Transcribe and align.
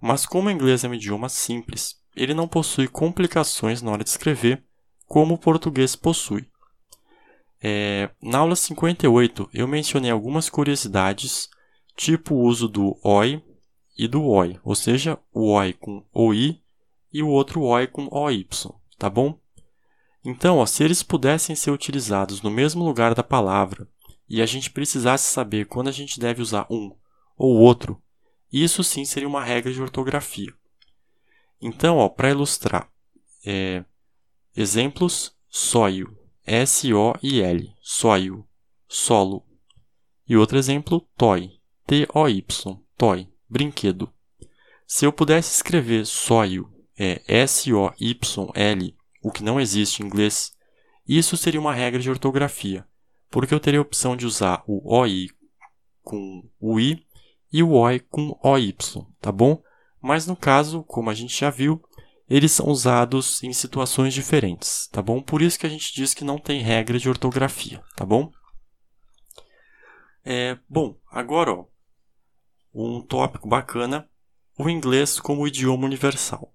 Mas 0.00 0.26
como 0.26 0.48
o 0.48 0.50
inglês 0.50 0.84
é 0.84 0.88
um 0.88 0.94
idioma 0.94 1.28
simples, 1.28 1.96
ele 2.14 2.34
não 2.34 2.48
possui 2.48 2.88
complicações 2.88 3.80
na 3.80 3.90
hora 3.90 4.04
de 4.04 4.10
escrever, 4.10 4.64
como 5.06 5.34
o 5.34 5.38
português 5.38 5.94
possui. 5.96 6.46
É, 7.62 8.10
na 8.20 8.38
aula 8.38 8.56
58, 8.56 9.48
eu 9.52 9.68
mencionei 9.68 10.10
algumas 10.10 10.50
curiosidades, 10.50 11.48
tipo 11.96 12.34
o 12.34 12.42
uso 12.42 12.68
do 12.68 12.98
OI 13.04 13.42
e 13.96 14.08
do 14.08 14.24
OI, 14.24 14.58
ou 14.64 14.74
seja, 14.74 15.18
o 15.32 15.52
OI 15.52 15.72
com 15.74 16.04
OI 16.12 16.60
e 17.12 17.22
o 17.22 17.28
outro 17.28 17.62
OI 17.62 17.86
com 17.86 18.08
OY, 18.10 18.48
tá 18.98 19.08
bom? 19.08 19.38
Então, 20.24 20.58
ó, 20.58 20.66
se 20.66 20.84
eles 20.84 21.02
pudessem 21.02 21.56
ser 21.56 21.70
utilizados 21.70 22.42
no 22.42 22.50
mesmo 22.50 22.84
lugar 22.84 23.14
da 23.14 23.22
palavra 23.22 23.88
e 24.28 24.40
a 24.40 24.46
gente 24.46 24.70
precisasse 24.70 25.32
saber 25.32 25.66
quando 25.66 25.88
a 25.88 25.92
gente 25.92 26.20
deve 26.20 26.40
usar 26.40 26.66
um 26.70 26.94
ou 27.36 27.56
outro, 27.56 28.00
isso 28.52 28.84
sim 28.84 29.04
seria 29.04 29.28
uma 29.28 29.42
regra 29.42 29.72
de 29.72 29.82
ortografia. 29.82 30.52
Então, 31.60 32.08
para 32.08 32.30
ilustrar, 32.30 32.90
é, 33.44 33.84
exemplos: 34.56 35.36
soil, 35.48 36.16
S-O-I-L, 36.44 37.72
soil, 37.80 38.46
solo. 38.88 39.44
E 40.28 40.36
outro 40.36 40.58
exemplo, 40.58 41.00
toy, 41.16 41.60
T-O-Y, 41.86 42.80
toy, 42.96 43.28
brinquedo. 43.48 44.12
Se 44.86 45.04
eu 45.04 45.12
pudesse 45.12 45.54
escrever 45.54 46.06
soil, 46.06 46.68
é 46.98 47.22
S-O-Y-L, 47.26 48.96
o 49.22 49.30
que 49.30 49.42
não 49.42 49.60
existe 49.60 50.02
em 50.02 50.06
inglês, 50.06 50.52
isso 51.06 51.36
seria 51.36 51.60
uma 51.60 51.72
regra 51.72 52.00
de 52.00 52.10
ortografia, 52.10 52.84
porque 53.30 53.54
eu 53.54 53.60
teria 53.60 53.78
a 53.78 53.82
opção 53.82 54.16
de 54.16 54.26
usar 54.26 54.62
o 54.66 54.94
OI 54.94 55.28
com 56.02 56.48
o 56.60 56.80
I 56.80 57.06
e 57.52 57.62
o 57.62 57.72
OI 57.72 58.00
com 58.00 58.38
OY, 58.42 58.76
tá 59.20 59.30
bom? 59.30 59.62
Mas 60.00 60.26
no 60.26 60.34
caso, 60.34 60.82
como 60.82 61.10
a 61.10 61.14
gente 61.14 61.38
já 61.38 61.48
viu, 61.48 61.80
eles 62.28 62.50
são 62.52 62.66
usados 62.66 63.42
em 63.42 63.52
situações 63.52 64.12
diferentes, 64.12 64.88
tá 64.88 65.00
bom? 65.00 65.22
Por 65.22 65.40
isso 65.42 65.58
que 65.58 65.66
a 65.66 65.70
gente 65.70 65.94
diz 65.94 66.12
que 66.12 66.24
não 66.24 66.38
tem 66.38 66.60
regra 66.60 66.98
de 66.98 67.08
ortografia, 67.08 67.82
tá 67.94 68.04
bom? 68.04 68.30
É, 70.24 70.58
bom, 70.68 70.96
agora 71.10 71.52
ó, 71.52 71.66
um 72.74 73.00
tópico 73.00 73.48
bacana, 73.48 74.08
o 74.58 74.68
inglês 74.68 75.20
como 75.20 75.46
idioma 75.46 75.84
universal 75.84 76.52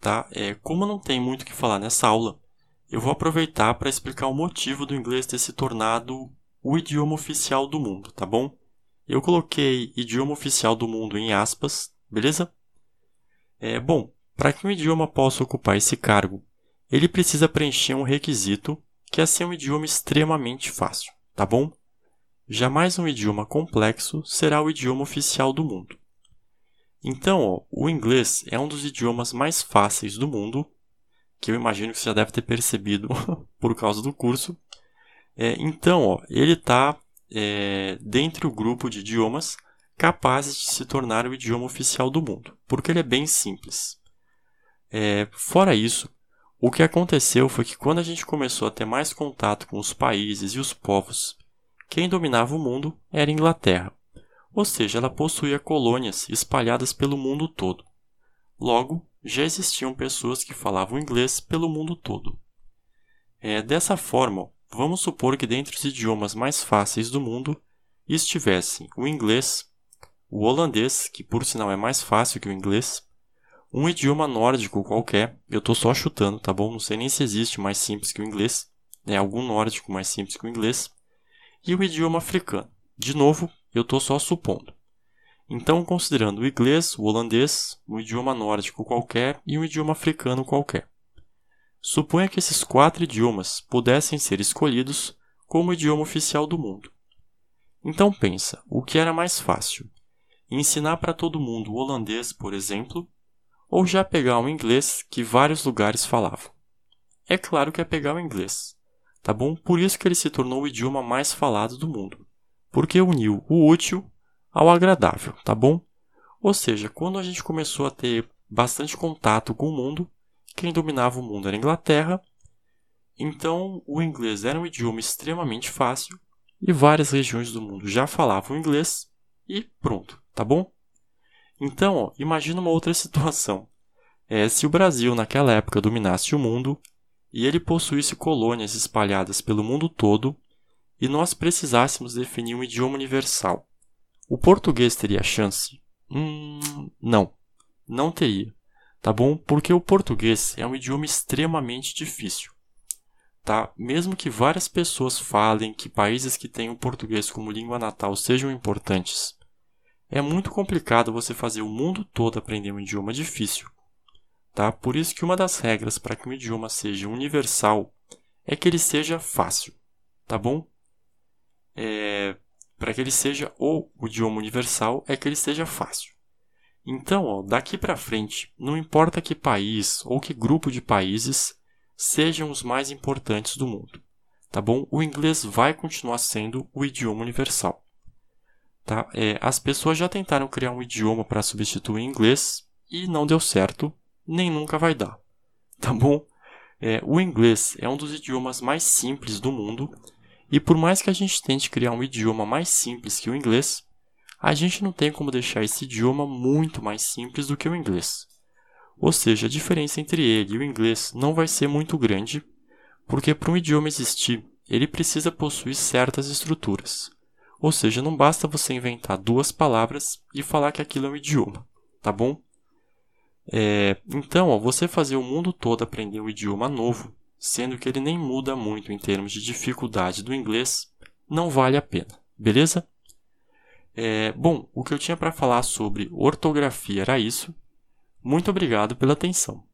tá? 0.00 0.28
É, 0.32 0.54
como 0.54 0.86
não 0.86 0.98
tem 0.98 1.20
muito 1.20 1.42
o 1.42 1.44
que 1.44 1.52
falar 1.52 1.78
nessa 1.78 2.06
aula, 2.08 2.38
eu 2.90 3.00
vou 3.00 3.12
aproveitar 3.12 3.74
para 3.74 3.88
explicar 3.88 4.26
o 4.28 4.34
motivo 4.34 4.86
do 4.86 4.94
inglês 4.94 5.26
ter 5.26 5.38
se 5.38 5.52
tornado 5.52 6.30
o 6.62 6.78
idioma 6.78 7.14
oficial 7.14 7.66
do 7.66 7.78
mundo, 7.78 8.10
tá 8.12 8.24
bom? 8.24 8.56
Eu 9.06 9.20
coloquei 9.22 9.92
idioma 9.96 10.32
oficial 10.32 10.74
do 10.74 10.88
mundo 10.88 11.18
em 11.18 11.32
aspas, 11.32 11.92
beleza? 12.10 12.52
É, 13.60 13.80
bom, 13.80 14.12
para 14.36 14.52
que 14.52 14.66
um 14.66 14.70
idioma 14.70 15.06
possa 15.06 15.42
ocupar 15.42 15.76
esse 15.76 15.96
cargo, 15.96 16.44
ele 16.90 17.08
precisa 17.08 17.48
preencher 17.48 17.94
um 17.94 18.02
requisito 18.02 18.80
que 19.10 19.20
é 19.20 19.26
ser 19.26 19.44
um 19.44 19.52
idioma 19.52 19.84
extremamente 19.84 20.70
fácil, 20.70 21.12
tá 21.34 21.44
bom? 21.44 21.72
Jamais 22.48 22.98
um 22.98 23.08
idioma 23.08 23.44
complexo 23.44 24.22
será 24.24 24.62
o 24.62 24.70
idioma 24.70 25.02
oficial 25.02 25.52
do 25.52 25.64
mundo. 25.64 25.97
Então, 27.02 27.40
ó, 27.40 27.62
o 27.70 27.88
inglês 27.88 28.44
é 28.50 28.58
um 28.58 28.68
dos 28.68 28.84
idiomas 28.84 29.32
mais 29.32 29.62
fáceis 29.62 30.16
do 30.16 30.26
mundo, 30.26 30.68
que 31.40 31.50
eu 31.50 31.54
imagino 31.54 31.92
que 31.92 31.98
você 31.98 32.06
já 32.06 32.12
deve 32.12 32.32
ter 32.32 32.42
percebido 32.42 33.08
por 33.58 33.74
causa 33.74 34.02
do 34.02 34.12
curso. 34.12 34.56
É, 35.36 35.54
então, 35.58 36.04
ó, 36.04 36.20
ele 36.28 36.52
está 36.54 36.98
é, 37.30 37.98
dentre 38.00 38.46
o 38.46 38.52
grupo 38.52 38.90
de 38.90 39.00
idiomas 39.00 39.56
capazes 39.96 40.56
de 40.56 40.66
se 40.66 40.84
tornar 40.84 41.26
o 41.26 41.34
idioma 41.34 41.64
oficial 41.64 42.10
do 42.10 42.22
mundo, 42.22 42.56
porque 42.66 42.90
ele 42.90 43.00
é 43.00 43.04
bem 43.04 43.26
simples. 43.26 44.00
É, 44.90 45.28
fora 45.32 45.74
isso, 45.74 46.08
o 46.60 46.70
que 46.70 46.82
aconteceu 46.82 47.48
foi 47.48 47.64
que 47.64 47.76
quando 47.76 47.98
a 47.98 48.02
gente 48.02 48.26
começou 48.26 48.66
a 48.66 48.70
ter 48.70 48.84
mais 48.84 49.12
contato 49.12 49.66
com 49.68 49.78
os 49.78 49.92
países 49.92 50.52
e 50.54 50.58
os 50.58 50.72
povos, 50.72 51.36
quem 51.88 52.08
dominava 52.08 52.54
o 52.54 52.58
mundo 52.58 52.96
era 53.12 53.30
a 53.30 53.32
Inglaterra 53.32 53.92
ou 54.58 54.64
seja, 54.64 54.98
ela 54.98 55.08
possuía 55.08 55.56
colônias 55.60 56.28
espalhadas 56.28 56.92
pelo 56.92 57.16
mundo 57.16 57.46
todo. 57.46 57.84
Logo, 58.58 59.08
já 59.22 59.44
existiam 59.44 59.94
pessoas 59.94 60.42
que 60.42 60.52
falavam 60.52 60.98
inglês 60.98 61.38
pelo 61.38 61.68
mundo 61.68 61.94
todo. 61.94 62.36
É, 63.40 63.62
dessa 63.62 63.96
forma, 63.96 64.50
vamos 64.68 65.00
supor 65.00 65.36
que 65.36 65.46
dentre 65.46 65.76
os 65.76 65.84
idiomas 65.84 66.34
mais 66.34 66.60
fáceis 66.60 67.08
do 67.08 67.20
mundo 67.20 67.56
estivessem 68.08 68.88
o 68.96 69.06
inglês, 69.06 69.70
o 70.28 70.44
holandês, 70.44 71.08
que 71.08 71.22
por 71.22 71.44
sinal 71.44 71.70
é 71.70 71.76
mais 71.76 72.02
fácil 72.02 72.40
que 72.40 72.48
o 72.48 72.52
inglês, 72.52 73.06
um 73.72 73.88
idioma 73.88 74.26
nórdico 74.26 74.82
qualquer, 74.82 75.38
eu 75.48 75.60
estou 75.60 75.76
só 75.76 75.94
chutando, 75.94 76.40
tá 76.40 76.52
bom? 76.52 76.72
Não 76.72 76.80
sei 76.80 76.96
nem 76.96 77.08
se 77.08 77.22
existe 77.22 77.60
mais 77.60 77.78
simples 77.78 78.10
que 78.10 78.20
o 78.20 78.24
inglês, 78.24 78.68
é 79.06 79.16
algum 79.16 79.46
nórdico 79.46 79.92
mais 79.92 80.08
simples 80.08 80.36
que 80.36 80.44
o 80.44 80.48
inglês, 80.48 80.90
e 81.64 81.76
o 81.76 81.84
idioma 81.84 82.18
africano. 82.18 82.68
De 82.98 83.16
novo, 83.16 83.48
eu 83.74 83.82
estou 83.82 84.00
só 84.00 84.18
supondo. 84.18 84.72
Então, 85.48 85.84
considerando 85.84 86.40
o 86.40 86.46
inglês, 86.46 86.98
o 86.98 87.04
holandês, 87.04 87.80
um 87.88 87.98
idioma 87.98 88.34
nórdico 88.34 88.84
qualquer 88.84 89.40
e 89.46 89.58
um 89.58 89.64
idioma 89.64 89.92
africano 89.92 90.44
qualquer. 90.44 90.88
Suponha 91.80 92.28
que 92.28 92.38
esses 92.38 92.62
quatro 92.62 93.04
idiomas 93.04 93.60
pudessem 93.60 94.18
ser 94.18 94.40
escolhidos 94.40 95.16
como 95.46 95.72
idioma 95.72 96.02
oficial 96.02 96.46
do 96.46 96.58
mundo. 96.58 96.92
Então 97.82 98.12
pensa, 98.12 98.62
o 98.68 98.82
que 98.82 98.98
era 98.98 99.12
mais 99.12 99.40
fácil? 99.40 99.88
Ensinar 100.50 100.98
para 100.98 101.14
todo 101.14 101.40
mundo 101.40 101.72
o 101.72 101.76
holandês, 101.76 102.32
por 102.32 102.52
exemplo, 102.52 103.08
ou 103.70 103.86
já 103.86 104.04
pegar 104.04 104.40
o 104.40 104.48
inglês 104.48 105.02
que 105.08 105.22
vários 105.22 105.64
lugares 105.64 106.04
falavam? 106.04 106.50
É 107.26 107.38
claro 107.38 107.72
que 107.72 107.80
é 107.80 107.84
pegar 107.84 108.14
o 108.14 108.20
inglês, 108.20 108.76
tá 109.22 109.32
bom? 109.32 109.54
Por 109.54 109.78
isso 109.78 109.98
que 109.98 110.06
ele 110.06 110.14
se 110.14 110.28
tornou 110.28 110.62
o 110.62 110.68
idioma 110.68 111.02
mais 111.02 111.32
falado 111.32 111.78
do 111.78 111.88
mundo, 111.88 112.26
porque 112.70 113.00
uniu 113.00 113.44
o 113.48 113.68
útil 113.68 114.10
ao 114.52 114.68
agradável, 114.68 115.34
tá 115.44 115.54
bom? 115.54 115.80
Ou 116.40 116.54
seja, 116.54 116.88
quando 116.88 117.18
a 117.18 117.22
gente 117.22 117.42
começou 117.42 117.86
a 117.86 117.90
ter 117.90 118.28
bastante 118.48 118.96
contato 118.96 119.54
com 119.54 119.68
o 119.68 119.76
mundo, 119.76 120.10
quem 120.56 120.72
dominava 120.72 121.20
o 121.20 121.22
mundo 121.22 121.48
era 121.48 121.56
a 121.56 121.58
Inglaterra, 121.58 122.20
então 123.18 123.82
o 123.86 124.00
inglês 124.00 124.44
era 124.44 124.58
um 124.58 124.66
idioma 124.66 125.00
extremamente 125.00 125.70
fácil 125.70 126.18
e 126.60 126.72
várias 126.72 127.10
regiões 127.10 127.52
do 127.52 127.60
mundo 127.60 127.88
já 127.88 128.06
falavam 128.06 128.56
inglês 128.56 129.10
e 129.48 129.62
pronto, 129.80 130.22
tá 130.34 130.44
bom? 130.44 130.72
Então, 131.60 131.96
ó, 131.96 132.12
imagina 132.18 132.60
uma 132.60 132.70
outra 132.70 132.92
situação. 132.94 133.68
É, 134.28 134.48
se 134.48 134.66
o 134.66 134.70
Brasil 134.70 135.14
naquela 135.14 135.52
época 135.52 135.80
dominasse 135.80 136.34
o 136.34 136.38
mundo 136.38 136.78
e 137.32 137.46
ele 137.46 137.58
possuísse 137.58 138.14
colônias 138.14 138.74
espalhadas 138.74 139.40
pelo 139.40 139.64
mundo 139.64 139.88
todo 139.88 140.36
e 141.00 141.08
nós 141.08 141.34
precisássemos 141.34 142.14
definir 142.14 142.54
um 142.54 142.64
idioma 142.64 142.94
universal, 142.94 143.68
o 144.28 144.36
português 144.36 144.94
teria 144.94 145.22
chance? 145.22 145.80
Hum, 146.10 146.90
não, 147.00 147.32
não 147.86 148.10
teria, 148.10 148.54
tá 149.00 149.12
bom? 149.12 149.36
Porque 149.36 149.72
o 149.72 149.80
português 149.80 150.54
é 150.56 150.66
um 150.66 150.74
idioma 150.74 151.04
extremamente 151.04 151.94
difícil 151.94 152.52
tá? 153.48 153.72
Mesmo 153.78 154.14
que 154.14 154.28
várias 154.28 154.68
pessoas 154.68 155.18
falem 155.18 155.72
que 155.72 155.88
países 155.88 156.36
que 156.36 156.46
têm 156.46 156.68
o 156.68 156.76
português 156.76 157.30
como 157.30 157.50
língua 157.50 157.78
natal 157.78 158.14
sejam 158.14 158.50
importantes, 158.50 159.38
é 160.10 160.20
muito 160.20 160.50
complicado 160.50 161.10
você 161.10 161.32
fazer 161.32 161.62
o 161.62 161.68
mundo 161.68 162.04
todo 162.12 162.38
aprender 162.38 162.72
um 162.72 162.78
idioma 162.78 163.10
difícil, 163.10 163.66
tá? 164.52 164.70
Por 164.70 164.96
isso 164.96 165.14
que 165.14 165.24
uma 165.24 165.34
das 165.34 165.60
regras 165.60 165.96
para 165.96 166.14
que 166.14 166.28
um 166.28 166.32
idioma 166.34 166.68
seja 166.68 167.08
universal 167.08 167.90
é 168.44 168.54
que 168.54 168.68
ele 168.68 168.78
seja 168.78 169.18
fácil, 169.18 169.72
tá 170.26 170.36
bom? 170.36 170.66
É, 171.80 172.36
para 172.76 172.92
que 172.92 173.00
ele 173.00 173.10
seja 173.12 173.52
o 173.56 173.88
idioma 174.02 174.38
universal 174.38 175.04
é 175.06 175.16
que 175.16 175.28
ele 175.28 175.36
seja 175.36 175.64
fácil. 175.64 176.12
Então, 176.84 177.24
ó, 177.24 177.42
daqui 177.42 177.78
para 177.78 177.96
frente, 177.96 178.52
não 178.58 178.76
importa 178.76 179.20
que 179.20 179.32
país 179.32 180.04
ou 180.04 180.18
que 180.18 180.34
grupo 180.34 180.72
de 180.72 180.80
países 180.80 181.54
sejam 181.96 182.50
os 182.50 182.64
mais 182.64 182.90
importantes 182.90 183.56
do 183.56 183.66
mundo. 183.66 184.02
Tá 184.50 184.60
bom? 184.60 184.88
O 184.90 185.02
inglês 185.02 185.44
vai 185.44 185.72
continuar 185.72 186.18
sendo 186.18 186.68
o 186.72 186.84
idioma 186.84 187.22
universal. 187.22 187.84
Tá? 188.84 189.08
É, 189.14 189.38
as 189.40 189.60
pessoas 189.60 189.96
já 189.96 190.08
tentaram 190.08 190.48
criar 190.48 190.72
um 190.72 190.82
idioma 190.82 191.24
para 191.24 191.42
substituir 191.42 192.00
o 192.00 192.04
inglês 192.04 192.66
e 192.90 193.06
não 193.06 193.26
deu 193.26 193.38
certo, 193.38 193.92
nem 194.26 194.50
nunca 194.50 194.78
vai 194.78 194.94
dar. 194.94 195.16
Tá 195.78 195.92
bom? 195.92 196.26
É, 196.80 197.00
o 197.04 197.20
inglês 197.20 197.76
é 197.78 197.88
um 197.88 197.96
dos 197.96 198.14
idiomas 198.14 198.60
mais 198.60 198.82
simples 198.82 199.38
do 199.38 199.52
mundo 199.52 199.90
e 200.50 200.58
por 200.58 200.76
mais 200.76 201.02
que 201.02 201.10
a 201.10 201.12
gente 201.12 201.42
tente 201.42 201.70
criar 201.70 201.92
um 201.92 202.02
idioma 202.02 202.46
mais 202.46 202.68
simples 202.68 203.20
que 203.20 203.28
o 203.28 203.34
inglês, 203.34 203.84
a 204.40 204.54
gente 204.54 204.82
não 204.82 204.92
tem 204.92 205.10
como 205.10 205.30
deixar 205.30 205.62
esse 205.62 205.84
idioma 205.84 206.26
muito 206.26 206.82
mais 206.82 207.02
simples 207.02 207.48
do 207.48 207.56
que 207.56 207.68
o 207.68 207.74
inglês. 207.74 208.26
Ou 208.96 209.12
seja, 209.12 209.46
a 209.46 209.50
diferença 209.50 210.00
entre 210.00 210.22
ele 210.22 210.54
e 210.54 210.58
o 210.58 210.62
inglês 210.62 211.12
não 211.14 211.34
vai 211.34 211.46
ser 211.46 211.68
muito 211.68 211.98
grande, 211.98 212.44
porque 213.06 213.34
para 213.34 213.50
um 213.50 213.56
idioma 213.56 213.88
existir, 213.88 214.44
ele 214.68 214.86
precisa 214.86 215.32
possuir 215.32 215.74
certas 215.74 216.28
estruturas. 216.28 217.10
Ou 217.60 217.72
seja, 217.72 218.02
não 218.02 218.16
basta 218.16 218.46
você 218.46 218.74
inventar 218.74 219.18
duas 219.18 219.50
palavras 219.50 220.22
e 220.34 220.42
falar 220.42 220.72
que 220.72 220.82
aquilo 220.82 221.06
é 221.06 221.10
um 221.10 221.16
idioma, 221.16 221.66
tá 222.00 222.12
bom? 222.12 222.40
É, 223.50 223.96
então, 224.06 224.50
ó, 224.50 224.58
você 224.58 224.86
fazer 224.86 225.16
o 225.16 225.22
mundo 225.22 225.52
todo 225.52 225.82
aprender 225.82 226.20
um 226.20 226.28
idioma 226.28 226.68
novo, 226.68 227.14
sendo 227.38 227.78
que 227.78 227.88
ele 227.88 228.00
nem 228.00 228.18
muda 228.18 228.56
muito 228.56 228.92
em 228.92 228.98
termos 228.98 229.32
de 229.32 229.42
dificuldade 229.42 230.22
do 230.22 230.34
inglês, 230.34 230.92
não 231.28 231.50
vale 231.50 231.76
a 231.76 231.82
pena, 231.82 232.18
beleza? 232.36 232.88
É, 233.94 234.32
bom, 234.32 234.68
o 234.72 234.82
que 234.82 234.94
eu 234.94 234.98
tinha 234.98 235.16
para 235.16 235.32
falar 235.32 235.62
sobre 235.62 236.08
ortografia 236.12 237.02
era 237.02 237.18
isso. 237.18 237.54
Muito 238.22 238.50
obrigado 238.50 238.96
pela 238.96 239.12
atenção. 239.12 239.67